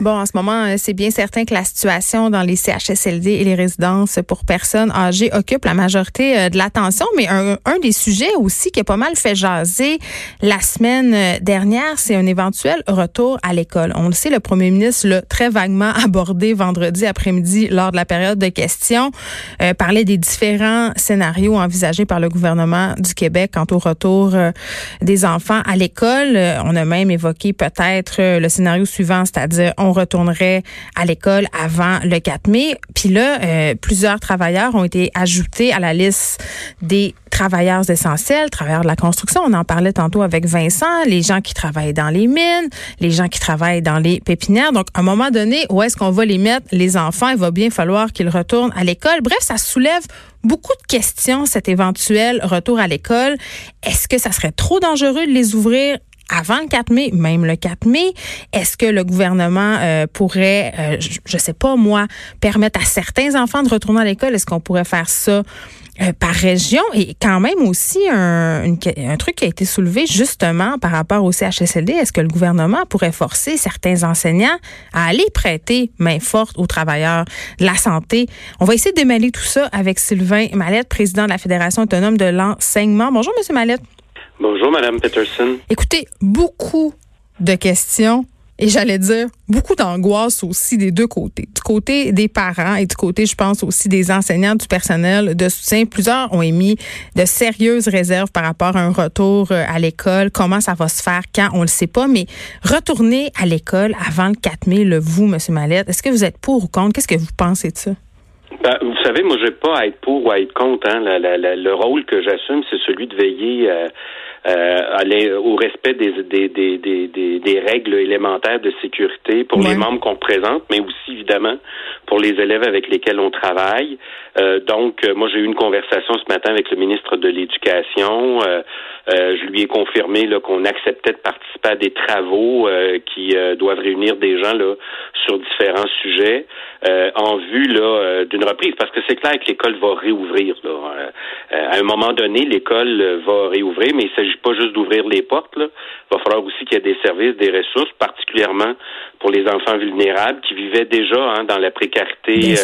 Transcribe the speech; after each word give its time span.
Bon, 0.00 0.18
en 0.18 0.24
ce 0.24 0.32
moment, 0.34 0.64
euh, 0.64 0.76
c'est 0.78 0.94
bien 0.94 1.10
certain 1.10 1.44
que 1.44 1.52
la 1.52 1.62
situation 1.62 2.30
dans 2.30 2.40
les 2.40 2.56
CHSLD 2.56 3.32
et 3.32 3.44
les 3.44 3.54
résidences 3.54 4.18
pour 4.26 4.46
personnes 4.46 4.90
âgées 4.92 5.28
occupe 5.34 5.66
la 5.66 5.74
majorité 5.74 6.38
euh, 6.38 6.48
de 6.48 6.56
l'attention, 6.56 7.04
mais 7.18 7.28
un, 7.28 7.58
des 7.82 7.92
sujets 7.92 8.34
aussi 8.38 8.70
qui 8.70 8.80
a 8.80 8.84
pas 8.84 8.96
mal 8.96 9.14
fait 9.14 9.34
jaser 9.34 9.98
la 10.40 10.58
semaine 10.62 11.12
euh, 11.12 11.38
dernière, 11.42 11.98
c'est 11.98 12.16
un 12.16 12.24
éventuel 12.24 12.82
retour 12.88 13.38
à 13.42 13.52
l'école. 13.52 13.92
On 13.94 14.06
le 14.06 14.14
sait, 14.14 14.30
le 14.30 14.40
premier 14.40 14.70
ministre 14.70 15.06
l'a 15.06 15.20
très 15.20 15.50
vaguement 15.50 15.92
abordé 16.04 16.54
vendredi 16.54 17.04
après-midi 17.04 17.68
lors 17.68 17.90
de 17.90 17.96
la 17.96 18.06
période 18.06 18.38
de 18.38 18.48
questions, 18.48 19.10
parlait 19.76 20.04
des 20.04 20.16
différents 20.16 20.92
scénarios 20.96 21.58
envisagés 21.58 22.06
par 22.06 22.20
le 22.20 22.30
gouvernement 22.30 22.94
du 22.98 23.12
Québec 23.14 23.50
quant 23.52 23.66
au 23.70 23.78
retour 23.78 24.34
des 25.02 25.24
enfants 25.24 25.60
à 25.66 25.76
l'école. 25.76 26.38
On 26.64 26.74
a 26.74 26.84
même 26.84 27.10
évoqué 27.10 27.52
peut-être 27.52 28.38
le 28.38 28.48
scénario 28.48 28.84
suivant, 28.84 29.24
c'est-à-dire 29.24 29.74
retournerait 29.92 30.62
à 30.96 31.04
l'école 31.04 31.46
avant 31.58 31.98
le 32.04 32.18
4 32.18 32.48
mai. 32.48 32.76
Puis 32.94 33.08
là, 33.08 33.40
euh, 33.42 33.74
plusieurs 33.74 34.20
travailleurs 34.20 34.74
ont 34.74 34.84
été 34.84 35.10
ajoutés 35.14 35.72
à 35.72 35.78
la 35.78 35.92
liste 35.94 36.42
des 36.82 37.14
travailleurs 37.30 37.88
essentiels, 37.88 38.50
travailleurs 38.50 38.82
de 38.82 38.86
la 38.86 38.96
construction. 38.96 39.40
On 39.46 39.54
en 39.54 39.64
parlait 39.64 39.92
tantôt 39.92 40.22
avec 40.22 40.46
Vincent, 40.46 41.04
les 41.06 41.22
gens 41.22 41.40
qui 41.40 41.54
travaillent 41.54 41.94
dans 41.94 42.10
les 42.10 42.26
mines, 42.26 42.68
les 42.98 43.10
gens 43.10 43.28
qui 43.28 43.40
travaillent 43.40 43.82
dans 43.82 43.98
les 43.98 44.20
pépinières. 44.20 44.72
Donc, 44.72 44.88
à 44.94 45.00
un 45.00 45.02
moment 45.02 45.30
donné, 45.30 45.64
où 45.70 45.82
est-ce 45.82 45.96
qu'on 45.96 46.10
va 46.10 46.24
les 46.24 46.38
mettre, 46.38 46.66
les 46.72 46.96
enfants? 46.96 47.28
Il 47.28 47.38
va 47.38 47.50
bien 47.50 47.70
falloir 47.70 48.12
qu'ils 48.12 48.28
retournent 48.28 48.72
à 48.76 48.84
l'école. 48.84 49.20
Bref, 49.22 49.38
ça 49.40 49.56
soulève 49.56 50.02
beaucoup 50.42 50.74
de 50.82 50.86
questions, 50.86 51.46
cet 51.46 51.68
éventuel 51.68 52.40
retour 52.42 52.78
à 52.78 52.86
l'école. 52.86 53.36
Est-ce 53.82 54.08
que 54.08 54.18
ça 54.18 54.32
serait 54.32 54.52
trop 54.52 54.80
dangereux 54.80 55.26
de 55.26 55.32
les 55.32 55.54
ouvrir 55.54 55.98
avant 56.30 56.60
le 56.60 56.68
4 56.68 56.90
mai, 56.90 57.10
même 57.12 57.44
le 57.44 57.56
4 57.56 57.86
mai, 57.86 58.12
est-ce 58.52 58.76
que 58.76 58.86
le 58.86 59.04
gouvernement 59.04 59.76
euh, 59.80 60.06
pourrait, 60.06 60.72
euh, 60.78 60.96
je, 61.00 61.36
ne 61.36 61.40
sais 61.40 61.52
pas 61.52 61.76
moi, 61.76 62.06
permettre 62.40 62.80
à 62.80 62.84
certains 62.84 63.40
enfants 63.40 63.62
de 63.62 63.68
retourner 63.68 64.00
à 64.00 64.04
l'école? 64.04 64.34
Est-ce 64.34 64.46
qu'on 64.46 64.60
pourrait 64.60 64.84
faire 64.84 65.08
ça? 65.08 65.42
Euh, 66.00 66.12
par 66.18 66.30
région? 66.30 66.82
Et 66.94 67.14
quand 67.20 67.40
même 67.40 67.58
aussi 67.66 67.98
un, 68.10 68.64
un, 68.64 69.16
truc 69.18 69.36
qui 69.36 69.44
a 69.44 69.48
été 69.48 69.66
soulevé 69.66 70.06
justement 70.06 70.78
par 70.78 70.92
rapport 70.92 71.22
au 71.22 71.30
CHSLD. 71.30 71.92
Est-ce 71.92 72.12
que 72.12 72.22
le 72.22 72.28
gouvernement 72.28 72.86
pourrait 72.88 73.12
forcer 73.12 73.58
certains 73.58 74.02
enseignants 74.02 74.56
à 74.94 75.08
aller 75.08 75.26
prêter 75.34 75.90
main 75.98 76.18
forte 76.18 76.56
aux 76.56 76.66
travailleurs 76.66 77.26
de 77.58 77.66
la 77.66 77.74
santé? 77.74 78.28
On 78.60 78.64
va 78.64 78.74
essayer 78.74 78.92
de 78.92 78.96
démêler 78.96 79.30
tout 79.30 79.42
ça 79.42 79.68
avec 79.72 79.98
Sylvain 79.98 80.46
Mallette, 80.54 80.88
président 80.88 81.24
de 81.24 81.30
la 81.30 81.38
Fédération 81.38 81.82
autonome 81.82 82.16
de 82.16 82.26
l'enseignement. 82.26 83.12
Bonjour, 83.12 83.34
Monsieur 83.36 83.52
Mallette. 83.52 83.82
Bonjour, 84.40 84.70
Madame 84.70 84.98
Peterson. 85.00 85.58
Écoutez, 85.68 86.06
beaucoup 86.22 86.94
de 87.40 87.54
questions 87.56 88.24
et 88.58 88.68
j'allais 88.68 88.98
dire 88.98 89.26
beaucoup 89.48 89.74
d'angoisse 89.74 90.42
aussi 90.42 90.78
des 90.78 90.92
deux 90.92 91.06
côtés. 91.06 91.42
Du 91.54 91.60
côté 91.62 92.12
des 92.12 92.26
parents 92.26 92.76
et 92.76 92.86
du 92.86 92.96
côté, 92.96 93.26
je 93.26 93.34
pense 93.34 93.62
aussi 93.62 93.90
des 93.90 94.10
enseignants, 94.10 94.54
du 94.54 94.66
personnel 94.66 95.36
de 95.36 95.48
soutien. 95.50 95.84
Plusieurs 95.84 96.32
ont 96.32 96.40
émis 96.40 96.76
de 97.16 97.26
sérieuses 97.26 97.86
réserves 97.88 98.32
par 98.32 98.44
rapport 98.44 98.78
à 98.78 98.80
un 98.80 98.92
retour 98.92 99.52
euh, 99.52 99.62
à 99.68 99.78
l'école. 99.78 100.30
Comment 100.30 100.60
ça 100.60 100.72
va 100.72 100.88
se 100.88 101.02
faire, 101.02 101.20
quand, 101.34 101.48
on 101.52 101.60
le 101.60 101.66
sait 101.66 101.86
pas. 101.86 102.06
Mais 102.06 102.24
retourner 102.62 103.32
à 103.38 103.44
l'école 103.44 103.94
avant 104.08 104.28
le 104.28 104.36
4 104.36 104.68
mai, 104.68 104.84
le 104.84 104.98
vous, 104.98 105.24
M. 105.26 105.36
Mallette, 105.50 105.90
est-ce 105.90 106.02
que 106.02 106.08
vous 106.08 106.24
êtes 106.24 106.38
pour 106.38 106.64
ou 106.64 106.68
contre? 106.68 106.94
Qu'est-ce 106.94 107.08
que 107.08 107.18
vous 107.18 107.32
pensez 107.36 107.70
de 107.70 107.76
ça? 107.76 107.90
Ben, 108.62 108.76
vous 108.82 108.96
savez, 109.04 109.22
moi, 109.22 109.36
je 109.38 109.44
n'ai 109.44 109.52
pas 109.52 109.78
à 109.78 109.86
être 109.86 110.00
pour 110.00 110.24
ou 110.24 110.30
à 110.30 110.38
être 110.38 110.52
contre. 110.54 110.86
Hein. 110.88 111.00
le 111.02 111.72
rôle 111.72 112.04
que 112.04 112.22
j'assume, 112.22 112.62
c'est 112.70 112.80
celui 112.86 113.06
de 113.06 113.16
veiller 113.16 113.70
euh, 113.70 113.88
euh, 114.46 115.36
au 115.38 115.54
respect 115.56 115.94
des, 115.94 116.22
des, 116.22 116.48
des, 116.48 116.78
des, 116.78 117.40
des 117.40 117.60
règles 117.60 117.94
élémentaires 117.94 118.60
de 118.60 118.72
sécurité 118.80 119.44
pour 119.44 119.60
les 119.60 119.74
membres 119.74 120.00
qu'on 120.00 120.12
représente, 120.12 120.62
mais 120.70 120.80
aussi, 120.80 121.12
évidemment, 121.12 121.56
pour 122.06 122.18
les 122.18 122.30
élèves 122.30 122.62
avec 122.66 122.88
lesquels 122.88 123.20
on 123.20 123.30
travaille. 123.30 123.98
Euh, 124.38 124.60
donc, 124.60 125.04
euh, 125.04 125.14
moi, 125.14 125.28
j'ai 125.32 125.40
eu 125.40 125.44
une 125.44 125.54
conversation 125.54 126.14
ce 126.14 126.32
matin 126.32 126.50
avec 126.50 126.70
le 126.70 126.76
ministre 126.76 127.16
de 127.16 127.28
l'Éducation. 127.28 128.40
Euh, 128.46 128.62
je 129.08 129.46
lui 129.46 129.62
ai 129.62 129.66
confirmé 129.66 130.28
qu'on 130.42 130.64
acceptait 130.64 131.12
de 131.12 131.18
participer 131.18 131.68
à 131.68 131.76
des 131.76 131.92
travaux 131.92 132.68
qui 133.06 133.34
doivent 133.58 133.78
réunir 133.78 134.16
des 134.16 134.38
gens 134.42 134.54
là 134.54 134.74
sur 135.26 135.38
différents 135.38 135.88
sujets 136.02 136.46
en 137.14 137.36
vue 137.36 137.68
là 137.68 138.24
d'une 138.24 138.44
reprise, 138.44 138.74
parce 138.78 138.90
que 138.92 139.00
c'est 139.08 139.16
clair 139.16 139.34
que 139.40 139.46
l'école 139.46 139.76
va 139.76 139.94
réouvrir. 139.94 140.54
Là. 140.64 141.10
à 141.50 141.78
un 141.78 141.82
moment 141.82 142.12
donné, 142.12 142.44
l'école 142.44 143.20
va 143.26 143.48
réouvrir, 143.48 143.94
mais 143.94 144.04
il 144.04 144.10
s'agit 144.16 144.36
pas 144.36 144.54
juste 144.54 144.72
d'ouvrir 144.72 145.06
les 145.08 145.22
portes. 145.22 145.56
Là. 145.56 145.66
Il 145.66 146.16
va 146.16 146.22
falloir 146.22 146.44
aussi 146.44 146.64
qu'il 146.64 146.74
y 146.74 146.76
ait 146.76 146.94
des 146.94 146.98
services, 147.04 147.36
des 147.36 147.50
ressources, 147.50 147.92
particulièrement 147.98 148.74
pour 149.18 149.30
les 149.30 149.46
enfants 149.46 149.78
vulnérables 149.78 150.40
qui 150.40 150.54
vivaient 150.54 150.84
déjà 150.84 151.20
hein, 151.20 151.44
dans 151.44 151.58
la 151.58 151.70
précarité 151.70 152.56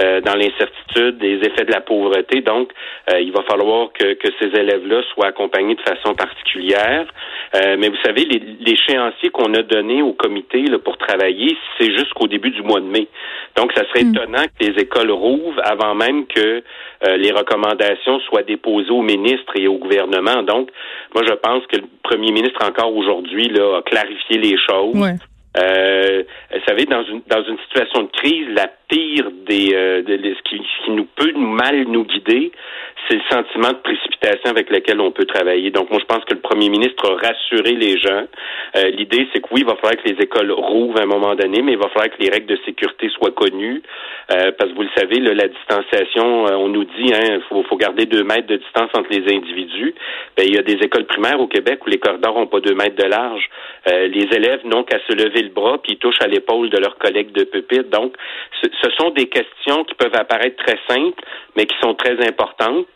euh, 0.00 0.20
dans 0.22 0.34
l'incertitude, 0.34 1.18
des 1.18 1.36
effets 1.46 1.64
de 1.64 1.72
la 1.72 1.80
pauvreté. 1.80 2.40
Donc, 2.40 2.70
euh, 3.10 3.20
il 3.20 3.30
va 3.32 3.42
falloir 3.42 3.92
que, 3.92 4.14
que 4.14 4.28
ces 4.40 4.46
élèves-là 4.46 5.02
soient 5.12 5.26
accompagnés 5.26 5.74
de 5.74 5.82
façon 5.82 6.14
particulière. 6.14 7.06
Euh, 7.54 7.76
mais 7.78 7.88
vous 7.88 8.00
savez, 8.02 8.24
l'échéancier 8.24 9.28
qu'on 9.30 9.52
a 9.54 9.62
donné 9.62 10.00
au 10.00 10.14
comité 10.14 10.62
là, 10.62 10.78
pour 10.78 10.96
travailler, 10.96 11.56
c'est 11.78 11.92
jusqu'au 11.92 12.26
début 12.26 12.50
du 12.50 12.62
mois 12.62 12.80
de 12.80 12.86
mai. 12.86 13.08
Donc, 13.56 13.72
ça 13.74 13.86
serait 13.88 14.04
hmm. 14.04 14.14
étonnant 14.14 14.44
que 14.44 14.64
les 14.64 14.82
écoles 14.82 15.10
rouvrent 15.10 15.60
avant 15.62 15.94
même 15.94 16.26
que 16.26 16.62
les 17.16 17.32
recommandations 17.32 18.20
soient 18.20 18.44
déposées 18.44 18.90
au 18.90 19.02
ministre 19.02 19.52
et 19.56 19.66
au 19.66 19.76
gouvernement. 19.76 20.42
Donc, 20.44 20.70
moi, 21.14 21.24
je 21.26 21.34
pense 21.34 21.66
que 21.66 21.76
le 21.76 21.86
premier 22.02 22.30
ministre, 22.30 22.64
encore 22.64 22.96
aujourd'hui, 22.96 23.50
a 23.58 23.82
clarifié 23.82 24.38
les 24.38 24.56
choses. 24.56 24.94
Euh, 25.56 26.22
vous 26.50 26.60
savez, 26.66 26.86
dans 26.86 27.04
une 27.04 27.20
dans 27.26 27.44
une 27.44 27.58
situation 27.58 28.04
de 28.04 28.10
crise, 28.10 28.48
la 28.54 28.68
euh, 28.96 30.02
ce, 30.06 30.42
qui, 30.48 30.60
nous 30.90 31.06
peut 31.16 31.32
mal 31.32 31.84
nous 31.88 32.04
guider, 32.04 32.52
c'est 33.08 33.16
le 33.16 33.22
sentiment 33.30 33.68
de 33.68 33.82
précipitation 33.82 34.50
avec 34.50 34.70
lequel 34.70 35.00
on 35.00 35.10
peut 35.10 35.24
travailler. 35.24 35.70
Donc, 35.70 35.90
moi, 35.90 35.98
je 36.00 36.04
pense 36.06 36.24
que 36.24 36.34
le 36.34 36.40
premier 36.40 36.68
ministre 36.68 37.10
a 37.10 37.26
rassuré 37.26 37.72
les 37.72 37.98
gens. 37.98 38.24
Euh, 38.76 38.90
L'idée, 38.90 39.26
c'est 39.32 39.40
que 39.40 39.48
oui, 39.52 39.60
il 39.62 39.66
va 39.66 39.76
falloir 39.76 39.96
que 40.02 40.08
les 40.08 40.22
écoles 40.22 40.52
rouvrent 40.52 41.00
à 41.00 41.02
un 41.02 41.06
moment 41.06 41.34
donné, 41.34 41.62
mais 41.62 41.72
il 41.72 41.78
va 41.78 41.88
falloir 41.88 42.10
que 42.10 42.22
les 42.22 42.30
règles 42.30 42.46
de 42.46 42.58
sécurité 42.64 43.08
soient 43.10 43.32
connues. 43.32 43.82
Euh, 44.30 44.52
parce 44.56 44.70
que 44.70 44.76
vous 44.76 44.82
le 44.82 44.90
savez, 44.96 45.20
là, 45.20 45.34
la 45.34 45.48
distanciation, 45.48 46.44
on 46.44 46.68
nous 46.68 46.84
dit, 46.84 47.12
hein, 47.14 47.40
faut, 47.48 47.62
faut 47.64 47.76
garder 47.76 48.06
deux 48.06 48.24
mètres 48.24 48.46
de 48.46 48.56
distance 48.56 48.90
entre 48.94 49.10
les 49.10 49.34
individus. 49.34 49.94
Ben, 50.36 50.46
il 50.46 50.54
y 50.54 50.58
a 50.58 50.62
des 50.62 50.84
écoles 50.84 51.06
primaires 51.06 51.40
au 51.40 51.48
Québec 51.48 51.80
où 51.86 51.90
les 51.90 51.98
corridors 51.98 52.36
ont 52.36 52.46
pas 52.46 52.60
deux 52.60 52.74
mètres 52.74 52.96
de 52.96 53.08
large. 53.08 53.48
Les 53.86 54.28
élèves 54.32 54.60
n'ont 54.64 54.84
qu'à 54.84 54.98
se 55.08 55.12
lever 55.12 55.42
le 55.42 55.48
bras 55.48 55.78
puis 55.82 55.94
ils 55.94 55.98
touchent 55.98 56.20
à 56.20 56.28
l'épaule 56.28 56.70
de 56.70 56.78
leurs 56.78 56.96
collègues 56.98 57.32
de 57.32 57.44
pupitre. 57.44 57.90
Donc, 57.90 58.14
ce, 58.81 58.81
ce 58.82 58.90
sont 58.90 59.10
des 59.10 59.26
questions 59.26 59.84
qui 59.84 59.94
peuvent 59.94 60.14
apparaître 60.14 60.62
très 60.64 60.78
simples, 60.88 61.22
mais 61.56 61.66
qui 61.66 61.76
sont 61.80 61.94
très 61.94 62.18
importantes. 62.26 62.86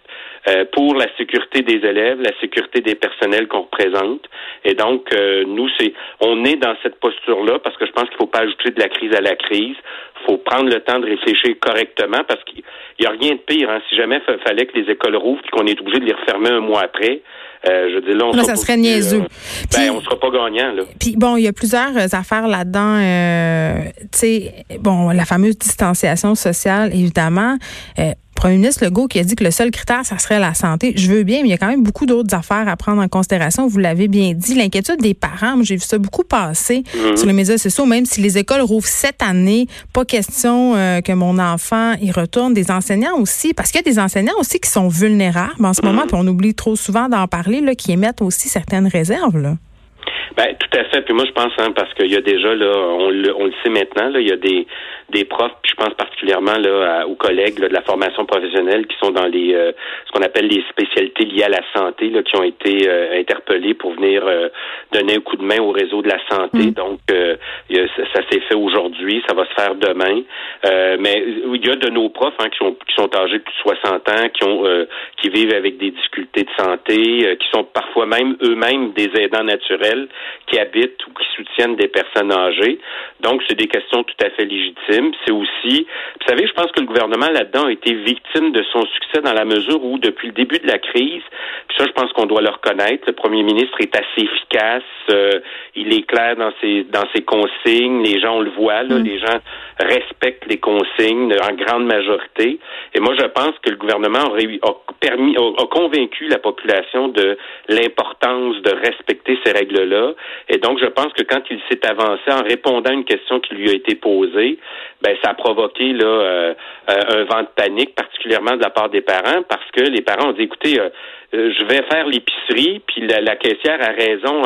Euh, 0.49 0.65
pour 0.73 0.95
la 0.95 1.07
sécurité 1.17 1.63
des 1.63 1.85
élèves, 1.85 2.21
la 2.21 2.31
sécurité 2.41 2.81
des 2.81 2.95
personnels 2.95 3.49
qu'on 3.49 3.63
représente. 3.63 4.23
Et 4.65 4.75
donc, 4.75 5.13
euh, 5.13 5.43
nous, 5.45 5.69
c'est, 5.77 5.93
on 6.21 6.45
est 6.45 6.55
dans 6.55 6.75
cette 6.85 7.01
posture-là 7.01 7.59
parce 7.59 7.77
que 7.77 7.85
je 7.85 7.91
pense 7.91 8.05
qu'il 8.05 8.13
ne 8.13 8.19
faut 8.19 8.27
pas 8.29 8.43
ajouter 8.43 8.71
de 8.71 8.79
la 8.79 8.89
crise 8.89 9.13
à 9.13 9.21
la 9.21 9.35
crise. 9.35 9.75
Il 10.21 10.25
faut 10.25 10.39
prendre 10.39 10.71
le 10.73 10.81
temps 10.81 11.01
de 11.01 11.07
réfléchir 11.07 11.57
correctement 11.61 12.23
parce 12.29 12.45
qu'il 12.45 12.63
n'y 13.01 13.07
a 13.07 13.11
rien 13.11 13.33
de 13.33 13.41
pire. 13.41 13.71
Hein. 13.71 13.81
Si 13.91 13.97
jamais 13.97 14.21
il 14.29 14.39
fallait 14.47 14.67
que 14.67 14.79
les 14.79 14.89
écoles 14.89 15.17
rouvrent 15.17 15.43
et 15.45 15.49
qu'on 15.49 15.67
est 15.67 15.81
obligé 15.81 15.99
de 15.99 16.05
les 16.05 16.15
refermer 16.15 16.51
un 16.51 16.61
mois 16.61 16.83
après, 16.83 17.23
euh, 17.69 17.89
je 17.95 18.07
dis 18.07 18.17
là, 18.17 18.27
on 18.27 18.45
ça 18.45 18.55
serait 18.55 18.77
niaiseux. 18.77 19.25
ben, 19.73 19.91
on 19.91 20.01
sera 20.01 20.19
pas 20.21 20.31
gagnant 20.31 20.73
là. 20.73 20.83
Puis 21.01 21.17
bon, 21.17 21.37
il 21.37 21.45
y 21.45 21.49
a 21.49 21.53
plusieurs 21.53 22.15
affaires 22.15 22.47
là-dedans. 22.47 22.99
Euh, 23.01 23.91
tu 24.13 24.19
sais, 24.19 24.55
bon, 24.79 25.11
la 25.11 25.25
fameuse 25.25 25.59
distanciation 25.59 26.35
sociale, 26.37 26.91
évidemment. 26.93 27.57
Euh, 27.99 28.13
premier 28.37 28.57
ministre 28.59 28.85
Legault 28.85 29.09
qui 29.09 29.19
a 29.19 29.25
dit 29.25 29.35
que 29.35 29.43
le 29.43 29.51
seul 29.51 29.73
critère, 29.73 30.05
ça 30.05 30.19
serait 30.19 30.39
la 30.39 30.55
santé. 30.55 30.93
Je 30.97 31.11
veux 31.11 31.25
bien, 31.25 31.39
mais 31.43 31.49
il 31.49 31.51
y 31.51 31.55
a 31.55 31.59
quand 31.59 31.67
même 31.67 31.83
beaucoup 31.83 32.07
d'autres 32.07 32.35
affaires 32.35 32.69
à 32.69 32.77
prendre 32.77 33.03
en 33.03 33.09
considération. 33.09 33.67
Vous 33.67 33.79
l'avez 33.79 34.07
bien 34.07 34.33
dit. 34.35 34.55
L'inquiétude 34.55 35.01
des 35.01 35.15
parents, 35.15 35.61
j'ai 35.63 35.75
vu 35.75 35.83
ça 35.83 35.99
beaucoup 35.99 36.23
passer 36.23 36.85
mhm. 36.95 37.17
sur 37.17 37.27
les 37.27 37.33
médias 37.33 37.59
sociaux, 37.59 37.87
même 37.87 38.05
si 38.05 38.21
les 38.21 38.39
écoles 38.39 38.61
rouvrent 38.61 38.87
cette 38.87 39.23
année, 39.23 39.67
pas 39.93 40.05
question 40.05 40.77
euh, 40.77 41.01
que 41.01 41.13
mon 41.13 41.39
enfant 41.39 41.95
y 42.01 42.13
retourne. 42.13 42.55
Des 42.55 42.71
enseignants 42.71 43.19
aussi, 43.19 43.55
parce 43.55 43.73
qu'il 43.73 43.81
y 43.85 43.89
a 43.89 43.91
des 43.91 43.99
enseignants 43.99 44.39
aussi 44.39 44.61
qui 44.61 44.71
sont 44.71 44.89
vulnérables 44.89 45.65
en 45.65 45.73
ce 45.73 45.83
mhm. 45.83 45.89
moment, 45.89 46.07
puis 46.07 46.17
on 46.19 46.27
oublie 46.27 46.55
trop 46.55 46.77
souvent 46.77 47.09
d'en 47.09 47.27
parler, 47.27 47.61
là, 47.61 47.75
qui 47.75 47.93
émettent 47.93 48.23
aussi 48.23 48.49
certaines 48.49 48.87
réserves. 48.87 49.39
Là. 49.39 49.55
Ben, 50.37 50.55
tout 50.59 50.79
à 50.79 50.85
fait. 50.85 51.01
Puis 51.03 51.15
moi, 51.15 51.25
je 51.27 51.33
pense, 51.33 51.53
hein, 51.59 51.73
parce 51.75 51.93
qu'il 51.95 52.13
y 52.13 52.17
a 52.17 52.21
déjà, 52.21 52.55
là, 52.55 52.71
on 52.77 53.09
le, 53.09 53.35
on 53.35 53.47
le 53.47 53.53
sait 53.63 53.71
maintenant, 53.71 54.11
là, 54.11 54.21
il 54.21 54.29
y 54.29 54.33
a 54.33 54.37
des, 54.37 54.67
des 55.11 55.25
profs, 55.25 55.53
puis 55.63 55.73
je 55.77 55.85
pense 55.85 55.95
particulièrement 55.95 56.59
là, 56.59 57.07
aux 57.07 57.15
collègues 57.15 57.61
de 57.61 57.69
la 57.69 57.83
formation 57.83 58.25
professionnelle 58.25 58.87
qui 58.87 58.97
sont 58.99 59.13
dans 59.13 59.27
les 59.27 59.55
euh, 59.55 59.73
ce 60.07 60.13
qu'on 60.13 60.25
appelle 60.25 60.49
les 60.49 60.65
spécialités 60.71 61.25
liées 61.25 61.45
à 61.45 61.49
la 61.49 61.63
santé, 61.75 62.11
là, 62.11 62.23
qui 62.23 62.37
ont 62.37 62.43
été 62.43 62.89
euh, 62.89 63.21
interpellés 63.21 63.75
pour 63.75 63.93
venir 63.93 64.25
euh, 64.27 64.49
donner 64.93 65.15
un 65.17 65.21
coup 65.21 65.37
de 65.37 65.45
main 65.45 65.61
au 65.61 65.71
réseau 65.71 66.03
de 66.03 66.09
la 66.09 66.19
santé. 66.29 66.67
Mm. 66.67 66.71
Donc, 66.73 66.99
ça, 67.09 68.03
ça 68.15 68.21
s'est 68.31 68.41
fait 68.41 68.55
aujourd'hui, 68.55 69.23
ça 69.29 69.35
va 69.35 69.47
se 69.47 69.55
faire 69.55 69.75
demain. 69.75 70.23
mais 70.99 71.25
il 71.53 71.67
y 71.67 71.71
a 71.71 71.77
de 71.77 71.91
nos 71.91 72.09
profs 72.09 72.35
hein, 72.41 72.49
qui 72.49 72.59
sont 72.59 72.77
qui 72.87 72.95
sont 72.95 73.15
âgés 73.15 73.39
de 73.39 73.43
plus 73.43 73.55
de 73.65 73.77
60 73.85 74.09
ans, 74.09 74.29
qui 74.33 74.45
ont 74.45 74.87
qui 75.21 75.29
vivent 75.29 75.55
avec 75.55 75.79
des 75.79 75.91
difficultés 75.91 76.45
de 76.45 76.63
santé, 76.63 77.37
qui 77.39 77.49
sont 77.53 77.65
parfois 77.65 78.07
même 78.07 78.37
eux-mêmes 78.43 78.93
des 78.93 79.11
aidants 79.21 79.45
naturels 79.45 80.09
qui 80.47 80.59
habitent 80.59 81.07
ou 81.07 81.11
qui 81.11 81.27
soutiennent 81.37 81.77
des 81.77 81.89
personnes 81.89 82.33
âgées. 82.33 82.79
Donc, 83.21 83.43
c'est 83.49 83.57
des 83.57 83.69
questions 83.69 84.03
tout 84.03 84.25
à 84.25 84.31
fait 84.31 84.45
légitimes. 84.45 84.96
C'est 85.25 85.33
aussi, 85.33 85.87
vous 86.21 86.27
savez, 86.27 86.47
je 86.47 86.53
pense 86.53 86.71
que 86.73 86.81
le 86.81 86.87
gouvernement 86.87 87.29
là-dedans 87.31 87.67
a 87.67 87.73
été 87.73 87.93
victime 87.95 88.53
de 88.53 88.63
son 88.73 88.83
succès 88.83 89.21
dans 89.23 89.33
la 89.33 89.45
mesure 89.45 89.83
où, 89.83 89.99
depuis 89.99 90.29
le 90.29 90.35
début 90.35 90.59
de 90.59 90.67
la 90.67 90.79
crise, 90.79 91.23
puis 91.69 91.77
ça, 91.79 91.85
je 91.87 91.93
pense 91.93 92.13
qu'on 92.13 92.27
doit 92.27 92.43
le 92.43 92.51
reconnaître, 92.51 93.05
le 93.07 93.13
premier 93.13 93.43
ministre 93.43 93.77
est 93.81 93.95
assez 93.97 94.23
efficace, 94.23 94.83
euh, 95.11 95.41
il 95.75 95.93
est 95.93 96.03
clair 96.03 96.37
dans 96.37 96.53
ses 96.61 96.85
dans 96.85 97.05
ses 97.15 97.23
consignes, 97.23 98.03
les 98.03 98.21
gens 98.21 98.37
on 98.37 98.41
le 98.41 98.51
voit, 98.51 98.83
là, 98.83 98.97
mm. 98.97 99.05
les 99.05 99.19
gens 99.19 99.39
respectent 99.79 100.47
les 100.49 100.59
consignes 100.59 101.35
en 101.43 101.55
grande 101.55 101.87
majorité. 101.87 102.59
Et 102.95 103.01
moi, 103.01 103.15
je 103.19 103.27
pense 103.27 103.53
que 103.63 103.71
le 103.71 103.77
gouvernement 103.77 104.35
a, 104.35 104.73
permis, 105.01 105.37
a, 105.37 105.67
convaincu 105.67 106.29
la 106.29 106.39
population 106.39 107.09
de 107.09 107.37
l'importance 107.69 108.57
de 108.63 108.71
respecter 108.71 109.39
ces 109.45 109.53
règles-là. 109.53 110.13
Et 110.49 110.59
donc, 110.59 110.79
je 110.81 110.87
pense 110.87 111.13
que 111.13 111.23
quand 111.23 111.43
il 111.51 111.61
s'est 111.71 111.87
avancé 111.87 112.31
en 112.31 112.43
répondant 112.43 112.91
à 112.91 112.95
une 112.95 113.05
question 113.05 113.41
qui 113.41 113.55
lui 113.55 113.71
a 113.71 113.75
été 113.75 113.95
posée, 113.95 114.59
ben 115.03 115.17
ça 115.23 115.31
a 115.31 115.35
provoqué 115.35 115.93
là 115.93 116.07
euh, 116.07 116.55
euh, 116.91 117.01
un 117.09 117.25
vent 117.25 117.43
de 117.43 117.49
panique, 117.55 117.95
particulièrement 117.95 118.57
de 118.57 118.63
la 118.63 118.71
part 118.71 118.89
des 118.89 119.01
parents, 119.01 119.43
parce 119.49 119.71
que 119.73 119.81
les 119.81 120.03
parents 120.03 120.31
ont 120.31 120.33
dit 120.33 120.43
écoutez, 120.43 120.81
euh, 120.81 120.89
je 121.37 121.65
vais 121.65 121.83
faire 121.91 122.07
l'épicerie, 122.07 122.81
puis 122.87 123.07
la, 123.07 123.37
caissière 123.37 123.79
a 123.81 123.93
raison, 123.93 124.43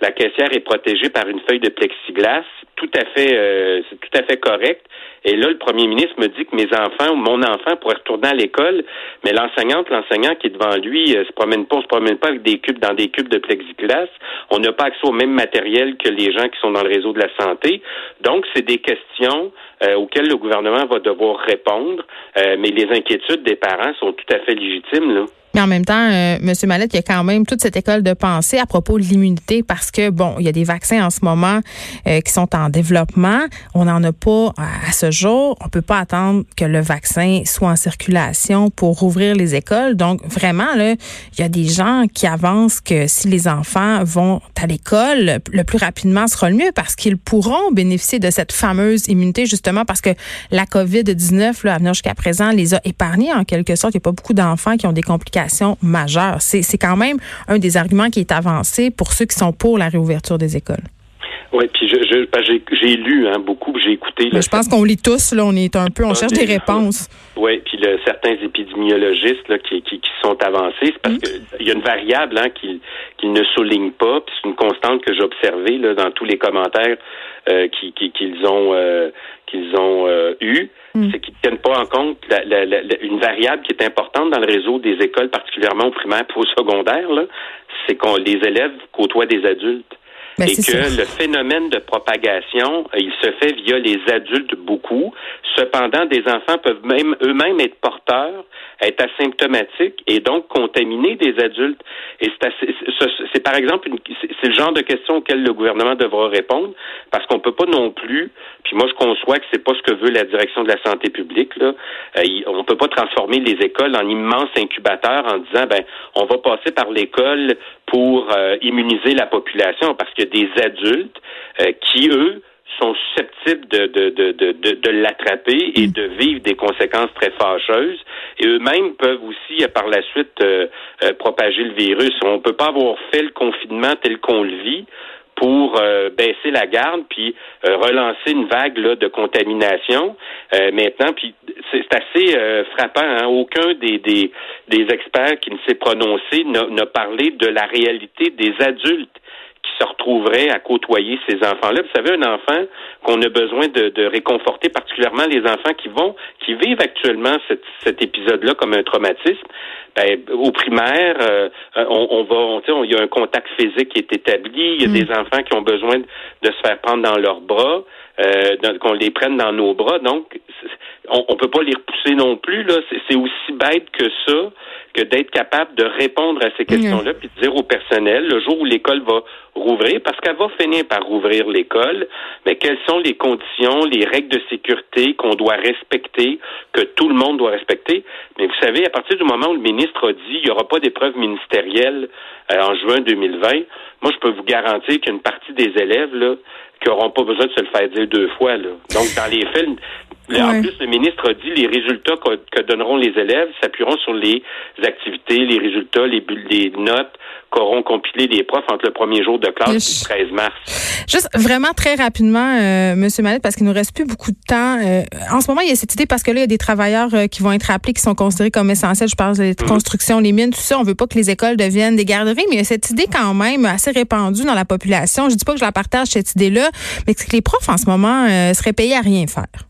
la 0.00 0.10
caissière 0.12 0.52
est 0.52 0.60
protégée 0.60 1.10
par 1.10 1.28
une 1.28 1.40
feuille 1.48 1.60
de 1.60 1.70
plexiglas, 1.70 2.44
tout 2.76 2.90
à 2.94 3.04
fait, 3.16 3.82
c'est 3.90 4.00
tout 4.00 4.18
à 4.18 4.22
fait 4.22 4.38
correct. 4.38 4.82
Et 5.24 5.36
là, 5.36 5.48
le 5.48 5.58
premier 5.58 5.86
ministre 5.86 6.14
me 6.18 6.28
dit 6.28 6.44
que 6.46 6.54
mes 6.54 6.68
enfants 6.72 7.12
ou 7.12 7.16
mon 7.16 7.42
enfant 7.42 7.76
pourrait 7.80 7.96
retourner 7.96 8.28
à 8.28 8.34
l'école, 8.34 8.84
mais 9.24 9.32
l'enseignante, 9.32 9.90
l'enseignant 9.90 10.34
qui 10.36 10.46
est 10.46 10.50
devant 10.50 10.76
lui, 10.76 11.16
euh, 11.16 11.24
se 11.24 11.32
promène 11.32 11.66
pas, 11.66 11.76
on 11.76 11.82
se 11.82 11.86
promène 11.86 12.18
pas 12.18 12.28
avec 12.28 12.42
des 12.42 12.58
cubes 12.58 12.78
dans 12.78 12.94
des 12.94 13.08
cubes 13.08 13.28
de 13.28 13.38
plexiglas. 13.38 14.08
On 14.50 14.58
n'a 14.58 14.72
pas 14.72 14.84
accès 14.84 15.06
au 15.06 15.12
même 15.12 15.32
matériel 15.32 15.96
que 15.96 16.08
les 16.08 16.32
gens 16.32 16.48
qui 16.48 16.58
sont 16.60 16.70
dans 16.70 16.82
le 16.82 16.88
réseau 16.88 17.12
de 17.12 17.20
la 17.20 17.28
santé. 17.38 17.82
Donc, 18.20 18.46
c'est 18.54 18.64
des 18.64 18.78
questions 18.78 19.52
euh, 19.82 19.96
auxquelles 19.96 20.28
le 20.28 20.36
gouvernement 20.36 20.86
va 20.86 20.98
devoir 21.00 21.38
répondre, 21.40 22.04
euh, 22.38 22.56
mais 22.58 22.70
les 22.70 22.86
inquiétudes 22.96 23.42
des 23.42 23.56
parents 23.56 23.92
sont 23.98 24.12
tout 24.12 24.34
à 24.34 24.38
fait 24.40 24.54
légitimes. 24.54 25.14
Là. 25.14 25.24
Mais 25.54 25.60
en 25.60 25.66
même 25.66 25.84
temps, 25.84 26.08
euh, 26.10 26.36
M. 26.42 26.52
Mallette, 26.64 26.92
il 26.92 26.96
y 26.96 26.98
a 26.98 27.02
quand 27.02 27.24
même 27.24 27.46
toute 27.46 27.62
cette 27.62 27.76
école 27.76 28.02
de 28.02 28.12
pensée 28.12 28.58
à 28.58 28.66
propos 28.66 28.98
de 28.98 29.04
l'immunité 29.04 29.62
parce 29.62 29.90
que, 29.90 30.10
bon, 30.10 30.34
il 30.38 30.44
y 30.44 30.48
a 30.48 30.52
des 30.52 30.64
vaccins 30.64 31.04
en 31.04 31.10
ce 31.10 31.20
moment 31.22 31.60
euh, 32.06 32.20
qui 32.20 32.32
sont 32.32 32.54
en 32.54 32.68
développement. 32.68 33.40
On 33.74 33.86
n'en 33.86 34.02
a 34.04 34.12
pas 34.12 34.52
à 34.58 34.92
ce 34.92 35.10
jour. 35.10 35.56
On 35.64 35.68
peut 35.68 35.82
pas 35.82 35.98
attendre 35.98 36.44
que 36.56 36.64
le 36.64 36.80
vaccin 36.80 37.42
soit 37.46 37.70
en 37.70 37.76
circulation 37.76 38.70
pour 38.70 38.98
rouvrir 38.98 39.34
les 39.34 39.54
écoles. 39.54 39.96
Donc, 39.96 40.20
vraiment, 40.26 40.74
là, 40.76 40.92
il 40.92 41.40
y 41.40 41.42
a 41.42 41.48
des 41.48 41.66
gens 41.66 42.04
qui 42.12 42.26
avancent 42.26 42.80
que 42.80 43.06
si 43.06 43.28
les 43.28 43.48
enfants 43.48 44.04
vont 44.04 44.40
à 44.60 44.66
l'école, 44.66 45.40
le 45.50 45.64
plus 45.64 45.78
rapidement 45.78 46.26
sera 46.26 46.50
le 46.50 46.56
mieux 46.56 46.72
parce 46.74 46.94
qu'ils 46.94 47.16
pourront 47.16 47.72
bénéficier 47.72 48.18
de 48.18 48.30
cette 48.30 48.52
fameuse 48.52 49.08
immunité, 49.08 49.46
justement 49.46 49.84
parce 49.84 50.00
que 50.00 50.10
la 50.50 50.64
COVID-19, 50.64 51.64
là, 51.64 51.74
à 51.74 51.78
venir 51.78 51.94
jusqu'à 51.94 52.14
présent, 52.14 52.50
les 52.50 52.74
a 52.74 52.80
épargnés 52.84 53.32
en 53.32 53.44
quelque 53.44 53.76
sorte. 53.76 53.94
Il 53.94 53.98
n'y 53.98 54.02
a 54.02 54.06
pas 54.08 54.12
beaucoup 54.12 54.34
d'enfants 54.34 54.76
qui 54.76 54.86
ont 54.86 54.92
des 54.92 55.02
complications 55.02 55.37
majeure. 55.82 56.36
C'est 56.40 56.78
quand 56.78 56.96
même 56.96 57.16
un 57.48 57.58
des 57.58 57.76
arguments 57.76 58.10
qui 58.10 58.20
est 58.20 58.32
avancé 58.32 58.90
pour 58.90 59.12
ceux 59.12 59.26
qui 59.26 59.36
sont 59.36 59.52
pour 59.52 59.78
la 59.78 59.88
réouverture 59.88 60.38
des 60.38 60.56
écoles. 60.56 60.84
Oui, 61.52 61.66
puis 61.72 61.88
j'ai 61.88 62.96
lu 62.96 63.26
hein, 63.26 63.38
beaucoup, 63.38 63.78
j'ai 63.78 63.92
écouté. 63.92 64.28
je 64.30 64.48
pense 64.48 64.68
qu'on 64.68 64.84
lit 64.84 64.98
tous, 64.98 65.32
là, 65.32 65.44
on 65.46 65.56
est 65.56 65.76
un 65.76 65.88
peu, 65.88 66.04
on 66.04 66.12
cherche 66.12 66.32
des 66.32 66.44
réponses. 66.44 67.08
Oui, 67.36 67.62
puis 67.64 67.80
certains 68.04 68.34
épidémiologistes 68.42 69.48
là, 69.48 69.58
qui, 69.58 69.80
qui, 69.82 70.00
sont 70.22 70.36
avancés, 70.42 70.74
c'est 70.82 70.98
parce 70.98 71.16
qu'il 71.18 71.66
y 71.66 71.70
a 71.70 71.74
une 71.74 71.80
variable 71.80 72.36
hein, 72.38 72.48
qu'ils 72.50 73.32
ne 73.32 73.42
soulignent 73.54 73.92
pas, 73.92 74.20
puis 74.20 74.34
c'est 74.36 74.48
une 74.48 74.56
constante 74.56 75.02
que 75.04 75.14
j'ai 75.14 75.22
observée 75.22 75.78
là, 75.78 75.94
dans 75.94 76.10
tous 76.10 76.24
les 76.24 76.36
commentaires 76.36 76.98
euh, 77.48 77.68
qu'ils 77.68 78.46
ont 78.46 78.74
euh, 78.74 79.10
qu'ils 79.50 79.74
ont 79.76 80.06
euh, 80.06 80.34
eu, 80.40 80.68
mm. 80.94 81.10
c'est 81.10 81.20
qu'ils 81.20 81.34
ne 81.34 81.40
tiennent 81.40 81.58
pas 81.58 81.80
en 81.80 81.86
compte 81.86 82.18
une 83.00 83.18
variable 83.18 83.62
qui 83.62 83.72
est 83.72 83.84
importante 83.84 84.30
dans 84.30 84.40
le 84.40 84.46
réseau 84.46 84.78
des 84.78 84.96
écoles, 85.00 85.28
particulièrement 85.28 85.86
au 85.86 85.90
primaire 85.90 86.24
et 86.28 86.38
au 86.38 86.44
secondaire, 86.44 87.08
c'est 87.86 87.96
qu'on 87.96 88.16
les 88.16 88.38
élèves 88.44 88.72
côtoient 88.92 89.26
des 89.26 89.44
adultes. 89.44 89.98
Ben, 90.38 90.48
et 90.48 90.54
que 90.54 90.96
le 90.96 91.04
phénomène 91.04 91.68
de 91.68 91.78
propagation, 91.78 92.86
euh, 92.94 92.98
il 92.98 93.12
se 93.20 93.32
fait 93.40 93.54
via 93.56 93.78
les 93.78 93.98
adultes 94.12 94.54
beaucoup. 94.54 95.12
Cependant, 95.56 96.04
des 96.06 96.22
enfants 96.28 96.58
peuvent 96.62 96.84
même 96.84 97.16
eux-mêmes 97.22 97.58
être 97.58 97.74
porteurs, 97.80 98.44
être 98.80 99.04
asymptomatiques 99.04 100.00
et 100.06 100.20
donc 100.20 100.46
contaminer 100.46 101.16
des 101.16 101.34
adultes. 101.42 101.80
Et 102.20 102.30
c'est 103.32 103.42
par 103.42 103.56
exemple, 103.56 103.88
c'est 104.40 104.48
le 104.48 104.54
genre 104.54 104.72
de 104.72 104.82
question 104.82 105.16
auquel 105.16 105.42
le 105.42 105.52
gouvernement 105.52 105.96
devra 105.96 106.28
répondre 106.28 106.72
parce 107.10 107.26
qu'on 107.26 107.40
peut 107.40 107.52
pas 107.52 107.66
non 107.66 107.90
plus. 107.90 108.30
Puis 108.62 108.76
moi, 108.76 108.86
je 108.88 108.94
conçois 108.94 109.38
que 109.38 109.44
c'est 109.52 109.64
pas 109.64 109.72
ce 109.74 109.82
que 109.82 109.96
veut 109.98 110.10
la 110.10 110.24
direction 110.24 110.62
de 110.62 110.68
la 110.68 110.80
santé 110.84 111.10
publique. 111.10 111.56
Là. 111.56 111.74
Euh, 112.18 112.22
on 112.46 112.62
peut 112.62 112.76
pas 112.76 112.88
transformer 112.88 113.40
les 113.40 113.64
écoles 113.64 113.96
en 113.96 114.08
immenses 114.08 114.50
incubateurs 114.56 115.24
en 115.26 115.38
disant 115.38 115.66
ben 115.68 115.82
on 116.14 116.26
va 116.26 116.38
passer 116.38 116.70
par 116.72 116.90
l'école 116.90 117.56
pour 117.90 118.28
euh, 118.30 118.56
immuniser 118.62 119.14
la 119.14 119.26
population 119.26 119.94
parce 119.94 120.12
que 120.14 120.24
des 120.24 120.48
adultes 120.62 121.16
euh, 121.60 121.72
qui, 121.80 122.08
eux, 122.10 122.42
sont 122.80 122.94
susceptibles 122.94 123.66
de, 123.68 123.86
de, 123.86 124.10
de, 124.10 124.32
de, 124.32 124.72
de 124.72 124.90
l'attraper 124.90 125.72
et 125.74 125.88
mm. 125.88 125.92
de 125.92 126.02
vivre 126.18 126.40
des 126.42 126.54
conséquences 126.54 127.12
très 127.14 127.30
fâcheuses. 127.30 127.98
Et 128.38 128.46
eux-mêmes 128.46 128.94
peuvent 128.94 129.24
aussi, 129.24 129.64
euh, 129.64 129.68
par 129.68 129.88
la 129.88 130.02
suite, 130.02 130.38
propager 131.18 131.64
le 131.64 131.74
virus. 131.74 132.12
On 132.24 132.34
ne 132.34 132.38
peut 132.38 132.52
pas 132.52 132.66
avoir 132.66 132.96
fait 133.10 133.22
le 133.22 133.30
confinement 133.30 133.94
tel 134.02 134.18
qu'on 134.18 134.42
le 134.42 134.56
vit 134.62 134.86
pour 135.38 135.80
baisser 136.16 136.50
la 136.50 136.66
garde 136.66 137.02
puis 137.08 137.34
relancer 137.64 138.32
une 138.32 138.46
vague 138.46 138.74
de 138.74 139.08
contamination. 139.08 140.16
maintenant, 140.72 141.12
puis 141.14 141.34
c'est 141.70 141.94
assez 141.94 142.64
frappant. 142.76 143.02
Hein? 143.02 143.26
Aucun 143.26 143.74
des, 143.74 143.98
des, 143.98 144.32
des 144.68 144.86
experts 144.92 145.38
qui 145.40 145.50
ne 145.50 145.58
s'est 145.66 145.76
prononcé 145.76 146.44
n'a 146.44 146.86
parlé 146.86 147.30
de 147.30 147.46
la 147.46 147.66
réalité 147.66 148.30
des 148.30 148.52
adultes 148.60 149.18
se 149.78 149.86
retrouverait 149.86 150.50
à 150.50 150.58
côtoyer 150.58 151.18
ces 151.28 151.36
enfants-là. 151.36 151.82
Vous 151.82 151.94
savez, 151.94 152.12
un 152.12 152.22
enfant 152.22 152.66
qu'on 153.04 153.20
a 153.22 153.28
besoin 153.28 153.68
de, 153.68 154.06
réconforter, 154.06 154.68
particulièrement 154.68 155.26
les 155.30 155.40
enfants 155.40 155.74
qui 155.76 155.88
vont, 155.88 156.14
qui 156.44 156.54
vivent 156.54 156.80
actuellement 156.80 157.36
cet 157.84 158.02
épisode-là 158.02 158.54
comme 158.54 158.74
un 158.74 158.82
traumatisme. 158.82 159.46
Ben, 159.96 160.20
au 160.32 160.52
primaire, 160.52 161.16
euh, 161.20 161.48
on, 161.76 162.06
on, 162.10 162.24
va, 162.24 162.36
on, 162.68 162.84
il 162.84 162.92
y 162.92 162.94
a 162.94 163.02
un 163.02 163.08
contact 163.08 163.48
physique 163.58 163.88
qui 163.88 163.98
est 163.98 164.12
établi. 164.12 164.76
Il 164.76 164.82
y 164.82 164.84
a 164.84 164.88
mm. 164.88 164.92
des 164.92 165.10
enfants 165.12 165.42
qui 165.42 165.56
ont 165.56 165.62
besoin 165.62 165.98
de 165.98 166.50
se 166.50 166.60
faire 166.64 166.78
prendre 166.78 167.02
dans 167.02 167.18
leurs 167.18 167.40
bras, 167.40 167.82
euh, 168.20 168.78
qu'on 168.80 168.92
les 168.92 169.10
prenne 169.10 169.36
dans 169.36 169.52
nos 169.52 169.74
bras. 169.74 169.98
Donc, 169.98 170.40
on, 171.10 171.24
on 171.28 171.36
peut 171.36 171.50
pas 171.50 171.62
les 171.62 171.74
repousser 171.74 172.14
non 172.14 172.36
plus. 172.36 172.62
Là, 172.64 172.76
c'est 173.08 173.16
aussi 173.16 173.52
bête 173.52 173.90
que 173.90 174.04
ça 174.26 174.50
que 174.94 175.02
d'être 175.02 175.30
capable 175.30 175.74
de 175.74 175.84
répondre 175.84 176.40
à 176.44 176.48
ces 176.56 176.64
questions-là, 176.64 177.14
puis 177.14 177.30
de 177.36 177.42
dire 177.42 177.54
au 177.54 177.62
personnel, 177.62 178.26
le 178.26 178.40
jour 178.40 178.60
où 178.60 178.64
l'école 178.64 179.02
va 179.02 179.22
rouvrir, 179.54 180.00
parce 180.02 180.18
qu'elle 180.20 180.36
va 180.36 180.48
finir 180.60 180.86
par 180.86 181.02
rouvrir 181.04 181.46
l'école, 181.48 182.08
mais 182.46 182.56
quelles 182.56 182.78
sont 182.88 182.98
les 182.98 183.14
conditions, 183.14 183.84
les 183.84 184.04
règles 184.04 184.28
de 184.28 184.40
sécurité 184.50 185.14
qu'on 185.14 185.34
doit 185.34 185.56
respecter, 185.56 186.38
que 186.72 186.82
tout 186.82 187.08
le 187.08 187.14
monde 187.14 187.38
doit 187.38 187.50
respecter? 187.50 188.04
Mais 188.38 188.46
vous 188.46 188.60
savez, 188.60 188.86
à 188.86 188.90
partir 188.90 189.16
du 189.16 189.24
moment 189.24 189.50
où 189.50 189.54
le 189.54 189.60
ministre 189.60 190.08
a 190.08 190.12
dit 190.12 190.38
il 190.40 190.44
n'y 190.44 190.50
aura 190.50 190.66
pas 190.66 190.80
d'épreuve 190.80 191.16
ministérielle 191.16 192.08
euh, 192.52 192.60
en 192.60 192.74
juin 192.76 193.00
2020, 193.00 193.48
moi, 194.02 194.12
je 194.12 194.18
peux 194.18 194.30
vous 194.30 194.44
garantir 194.44 195.00
qu'une 195.00 195.20
partie 195.20 195.52
des 195.52 195.72
élèves, 195.80 196.14
là, 196.14 196.34
qui 196.80 196.88
n'auront 196.88 197.10
pas 197.10 197.22
besoin 197.24 197.46
de 197.46 197.52
se 197.52 197.60
le 197.60 197.68
faire 197.74 197.88
dire 197.88 198.06
deux 198.06 198.28
fois. 198.38 198.56
Là. 198.56 198.70
Donc, 198.94 199.06
dans 199.16 199.30
les 199.30 199.44
faits, 199.46 199.68
en 200.36 200.60
plus, 200.60 200.74
le 200.80 200.86
ministre 200.86 201.30
a 201.30 201.34
dit 201.34 201.50
les 201.54 201.66
résultats 201.66 202.14
que, 202.16 202.62
donneront 202.62 202.96
les 202.96 203.12
élèves 203.16 203.48
s'appuieront 203.62 203.96
sur 203.98 204.12
les 204.12 204.42
activités, 204.84 205.38
les 205.38 205.58
résultats, 205.58 206.06
les, 206.06 206.24
les 206.50 206.70
notes 206.76 207.12
qu'auront 207.50 207.82
compilé 207.82 208.26
les 208.26 208.42
profs 208.42 208.64
entre 208.70 208.86
le 208.86 208.92
premier 208.92 209.22
jour 209.24 209.38
de 209.38 209.48
classe 209.48 210.08
et 210.10 210.14
le 210.14 210.26
13 210.26 210.32
mars. 210.32 211.04
Juste 211.08 211.28
vraiment 211.34 211.72
très 211.74 211.94
rapidement, 211.94 212.58
euh, 212.60 212.94
Monsieur 212.94 213.22
Mallet, 213.22 213.40
parce 213.40 213.56
qu'il 213.56 213.66
nous 213.66 213.72
reste 213.72 213.94
plus 213.94 214.04
beaucoup 214.04 214.30
de 214.30 214.38
temps. 214.46 214.78
Euh, 214.78 215.02
en 215.32 215.40
ce 215.40 215.50
moment, 215.50 215.62
il 215.62 215.68
y 215.68 215.72
a 215.72 215.76
cette 215.76 215.94
idée 215.94 216.06
parce 216.06 216.22
que 216.22 216.30
là, 216.30 216.38
il 216.38 216.40
y 216.40 216.44
a 216.44 216.48
des 216.48 216.58
travailleurs 216.58 217.14
euh, 217.14 217.26
qui 217.26 217.42
vont 217.42 217.52
être 217.52 217.70
appelés, 217.70 217.94
qui 217.94 218.02
sont 218.02 218.14
considérés 218.14 218.50
comme 218.50 218.70
essentiels. 218.70 219.08
Je 219.08 219.16
parle 219.16 219.36
des 219.36 219.54
mhm. 219.58 219.68
constructions, 219.68 220.20
les 220.20 220.32
mines, 220.32 220.50
tout 220.50 220.60
ça. 220.60 220.78
On 220.78 220.82
veut 220.82 220.94
pas 220.94 221.06
que 221.06 221.14
les 221.14 221.30
écoles 221.30 221.56
deviennent 221.56 221.96
des 221.96 222.04
garderies, 222.04 222.44
mais 222.48 222.56
il 222.56 222.58
y 222.58 222.62
a 222.62 222.64
cette 222.64 222.90
idée 222.90 223.06
quand 223.10 223.32
même 223.34 223.64
assez 223.64 223.90
répandue 223.90 224.44
dans 224.44 224.54
la 224.54 224.66
population. 224.66 225.30
Je 225.30 225.36
dis 225.36 225.44
pas 225.44 225.52
que 225.52 225.58
je 225.58 225.64
la 225.64 225.72
partage 225.72 226.08
cette 226.08 226.32
idée-là, 226.32 226.70
mais 227.06 227.14
que 227.14 227.22
les 227.32 227.40
profs 227.40 227.68
en 227.68 227.78
ce 227.78 227.86
moment 227.86 228.26
seraient 228.52 228.72
payés 228.72 228.96
à 228.96 229.00
rien 229.00 229.26
faire. 229.26 229.67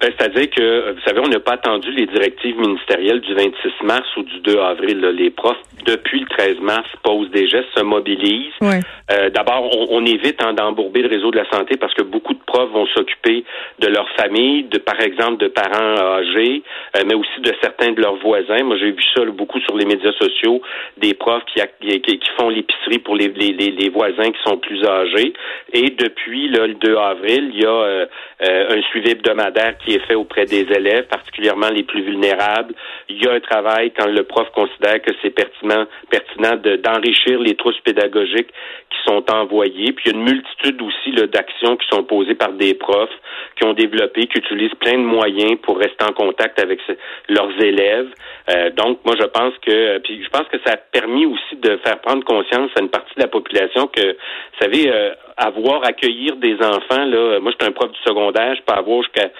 Ben, 0.00 0.12
c'est-à-dire 0.16 0.48
que, 0.50 0.92
vous 0.92 1.00
savez, 1.04 1.18
on 1.18 1.28
n'a 1.28 1.40
pas 1.40 1.54
attendu 1.54 1.90
les 1.90 2.06
directives 2.06 2.56
ministérielles 2.56 3.20
du 3.20 3.34
26 3.34 3.84
mars 3.84 4.06
ou 4.16 4.22
du 4.22 4.38
2 4.40 4.58
avril. 4.60 5.00
Les 5.00 5.30
profs, 5.30 5.56
depuis 5.84 6.20
le 6.20 6.26
13 6.26 6.60
mars, 6.60 6.88
posent 7.02 7.30
des 7.30 7.48
gestes, 7.48 7.66
se 7.76 7.82
mobilisent. 7.82 8.52
Euh, 8.62 9.30
d'abord, 9.30 9.68
on, 9.90 10.04
évite 10.06 10.40
hein, 10.42 10.52
d'embourber 10.52 11.02
le 11.02 11.08
réseau 11.08 11.30
de 11.32 11.38
la 11.38 11.50
santé 11.50 11.76
parce 11.76 11.94
que 11.94 12.02
beaucoup 12.02 12.34
de 12.34 12.40
profs 12.46 12.70
vont 12.70 12.86
s'occuper 12.94 13.44
de 13.80 13.88
leur 13.88 14.08
famille, 14.10 14.64
de 14.64 14.78
par 14.78 15.00
exemple 15.00 15.38
de 15.38 15.48
parents 15.48 15.96
âgés, 15.96 16.62
euh, 16.96 17.02
mais 17.06 17.14
aussi 17.14 17.40
de 17.40 17.52
certains 17.60 17.92
de 17.92 18.00
leurs 18.00 18.16
voisins. 18.16 18.62
Moi, 18.62 18.76
j'ai 18.78 18.92
vu 18.92 19.02
ça 19.16 19.24
beaucoup 19.24 19.60
sur 19.60 19.76
les 19.76 19.84
médias 19.84 20.12
sociaux, 20.12 20.62
des 20.98 21.14
profs 21.14 21.44
qui, 21.46 22.00
qui, 22.00 22.20
font 22.38 22.50
l'épicerie 22.50 22.98
pour 22.98 23.16
les, 23.16 23.28
les, 23.28 23.52
les, 23.52 23.88
voisins 23.88 24.30
qui 24.30 24.42
sont 24.44 24.58
plus 24.58 24.84
âgés. 24.84 25.32
Et 25.72 25.90
depuis 25.90 26.48
le 26.48 26.74
2 26.74 26.96
avril, 26.96 27.50
il 27.52 27.62
y 27.62 27.66
a 27.66 27.70
euh, 27.70 28.06
un 28.40 28.82
suivi 28.90 29.10
hebdomadaire 29.10 29.76
qui 29.84 29.87
est 29.94 30.06
fait 30.06 30.14
auprès 30.14 30.44
des 30.44 30.66
élèves, 30.74 31.06
particulièrement 31.08 31.70
les 31.70 31.82
plus 31.82 32.02
vulnérables. 32.02 32.74
Il 33.08 33.22
y 33.22 33.26
a 33.26 33.32
un 33.32 33.40
travail 33.40 33.92
quand 33.96 34.06
le 34.06 34.22
prof 34.24 34.48
considère 34.54 35.00
que 35.02 35.10
c'est 35.22 35.30
pertinent, 35.30 35.86
pertinent 36.10 36.56
d'enrichir 36.56 37.40
les 37.40 37.54
trousses 37.54 37.80
pédagogiques 37.80 38.52
qui 38.90 38.98
sont 39.06 39.24
envoyées. 39.30 39.92
Puis 39.92 40.04
il 40.06 40.12
y 40.12 40.14
a 40.14 40.18
une 40.18 40.24
multitude 40.24 40.80
aussi 40.82 41.12
d'actions 41.28 41.76
qui 41.76 41.86
sont 41.88 42.04
posées 42.04 42.34
par 42.34 42.52
des 42.52 42.74
profs 42.74 43.10
qui 43.56 43.64
ont 43.64 43.72
développé, 43.72 44.26
qui 44.26 44.38
utilisent 44.38 44.74
plein 44.80 44.98
de 44.98 45.04
moyens 45.04 45.58
pour 45.62 45.78
rester 45.78 46.04
en 46.04 46.12
contact 46.12 46.60
avec 46.60 46.80
leurs 47.28 47.50
élèves. 47.60 48.08
Euh, 48.50 48.70
donc, 48.70 49.00
moi, 49.04 49.14
je 49.18 49.26
pense 49.26 49.54
que, 49.58 49.98
puis 49.98 50.22
je 50.22 50.28
pense 50.30 50.46
que 50.48 50.58
ça 50.64 50.74
a 50.74 50.76
permis 50.76 51.26
aussi 51.26 51.56
de 51.56 51.76
faire 51.78 52.00
prendre 52.00 52.24
conscience 52.24 52.70
à 52.76 52.80
une 52.80 52.88
partie 52.88 53.14
de 53.16 53.22
la 53.22 53.28
population 53.28 53.86
que, 53.88 54.12
vous 54.12 54.58
savez, 54.60 54.90
euh, 54.90 55.10
avoir, 55.38 55.84
accueillir 55.84 56.36
des 56.36 56.54
enfants, 56.56 57.04
là, 57.04 57.38
moi, 57.40 57.52
je 57.52 57.64
suis 57.64 57.70
un 57.70 57.72
prof 57.72 57.90
du 57.90 57.98
secondaire, 58.04 58.54
je 58.56 58.62
peux 58.62 58.74
avoir 58.74 59.02
jusqu'à 59.02 59.30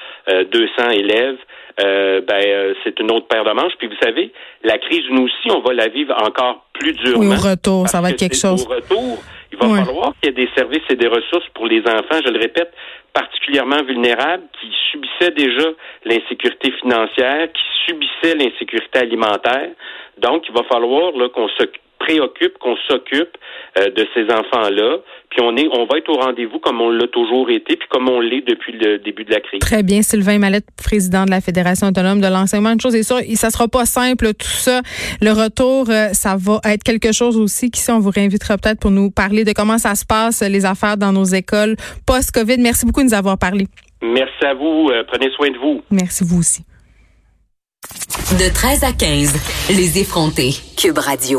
200 0.44 0.72
euh, 0.78 0.90
élèves. 0.90 1.38
Euh, 1.80 2.20
ben, 2.26 2.42
euh, 2.44 2.74
c'est 2.82 2.98
une 2.98 3.10
autre 3.10 3.28
paire 3.28 3.44
de 3.44 3.52
manches. 3.52 3.74
Puis 3.78 3.88
vous 3.88 3.98
savez, 4.02 4.32
la 4.64 4.78
crise, 4.78 5.02
nous 5.10 5.24
aussi, 5.24 5.50
on 5.50 5.60
va 5.60 5.74
la 5.74 5.88
vivre 5.88 6.14
encore 6.20 6.66
plus 6.72 6.92
durement. 6.92 7.20
Oui, 7.20 7.28
au 7.28 7.50
retour, 7.50 7.88
ça 7.88 8.00
va 8.00 8.10
être 8.10 8.18
quelque 8.18 8.36
chose. 8.36 8.66
Au 8.66 8.74
retour, 8.74 9.18
il 9.52 9.58
va 9.58 9.84
falloir 9.84 10.12
qu'il 10.20 10.26
y 10.26 10.28
ait 10.28 10.46
des 10.46 10.50
services 10.56 10.82
et 10.90 10.96
des 10.96 11.06
ressources 11.06 11.48
pour 11.54 11.66
les 11.66 11.80
enfants, 11.80 12.20
je 12.24 12.30
le 12.30 12.38
répète, 12.38 12.72
particulièrement 13.12 13.82
vulnérables, 13.84 14.42
qui 14.60 14.70
subissaient 14.90 15.32
déjà 15.32 15.68
l'insécurité 16.04 16.72
financière, 16.72 17.48
qui 17.52 17.62
subissaient 17.86 18.34
l'insécurité 18.34 18.98
alimentaire. 18.98 19.70
Donc, 20.18 20.48
il 20.48 20.54
va 20.54 20.64
falloir 20.64 21.12
qu'on 21.32 21.48
se 21.48 21.64
préoccupe, 22.08 22.56
qu'on 22.58 22.76
s'occupe 22.88 23.36
euh, 23.78 23.90
de 23.90 24.06
ces 24.14 24.24
enfants-là, 24.24 24.98
puis 25.30 25.40
on 25.42 25.54
est, 25.56 25.68
on 25.72 25.84
va 25.84 25.98
être 25.98 26.08
au 26.08 26.18
rendez-vous 26.18 26.58
comme 26.58 26.80
on 26.80 26.88
l'a 26.88 27.06
toujours 27.08 27.50
été, 27.50 27.76
puis 27.76 27.86
comme 27.90 28.08
on 28.08 28.20
l'est 28.20 28.40
depuis 28.40 28.72
le 28.72 28.98
début 28.98 29.24
de 29.24 29.30
la 29.30 29.40
crise. 29.40 29.60
Très 29.60 29.82
bien, 29.82 30.00
Sylvain 30.00 30.38
Mallette, 30.38 30.66
président 30.82 31.26
de 31.26 31.30
la 31.30 31.42
Fédération 31.42 31.86
autonome 31.88 32.20
de 32.20 32.26
l'enseignement. 32.28 32.72
Une 32.72 32.80
chose 32.80 32.94
est 32.94 33.02
sûre, 33.02 33.20
ça 33.34 33.50
sera 33.50 33.68
pas 33.68 33.84
simple 33.84 34.28
tout 34.28 34.46
ça. 34.46 34.80
Le 35.20 35.32
retour, 35.32 35.90
euh, 35.90 36.08
ça 36.12 36.36
va 36.38 36.60
être 36.64 36.82
quelque 36.82 37.12
chose 37.12 37.36
aussi 37.36 37.70
qui, 37.70 37.80
si 37.80 37.90
on 37.90 37.98
vous 37.98 38.10
réinvitera 38.10 38.56
peut-être 38.56 38.80
pour 38.80 38.90
nous 38.90 39.10
parler 39.10 39.44
de 39.44 39.52
comment 39.52 39.76
ça 39.76 39.94
se 39.94 40.06
passe 40.06 40.42
les 40.42 40.64
affaires 40.64 40.96
dans 40.96 41.12
nos 41.12 41.24
écoles 41.24 41.76
post-Covid. 42.06 42.56
Merci 42.58 42.86
beaucoup 42.86 43.00
de 43.00 43.06
nous 43.06 43.14
avoir 43.14 43.36
parlé. 43.36 43.66
Merci 44.00 44.44
à 44.46 44.54
vous. 44.54 44.88
Euh, 44.90 45.04
prenez 45.06 45.30
soin 45.32 45.50
de 45.50 45.58
vous. 45.58 45.82
Merci 45.90 46.24
vous 46.24 46.38
aussi. 46.38 46.62
De 48.40 48.52
13 48.52 48.84
à 48.84 48.92
15, 48.92 49.76
les 49.76 49.98
effrontés. 50.00 50.54
Cube 50.76 50.98
Radio. 50.98 51.36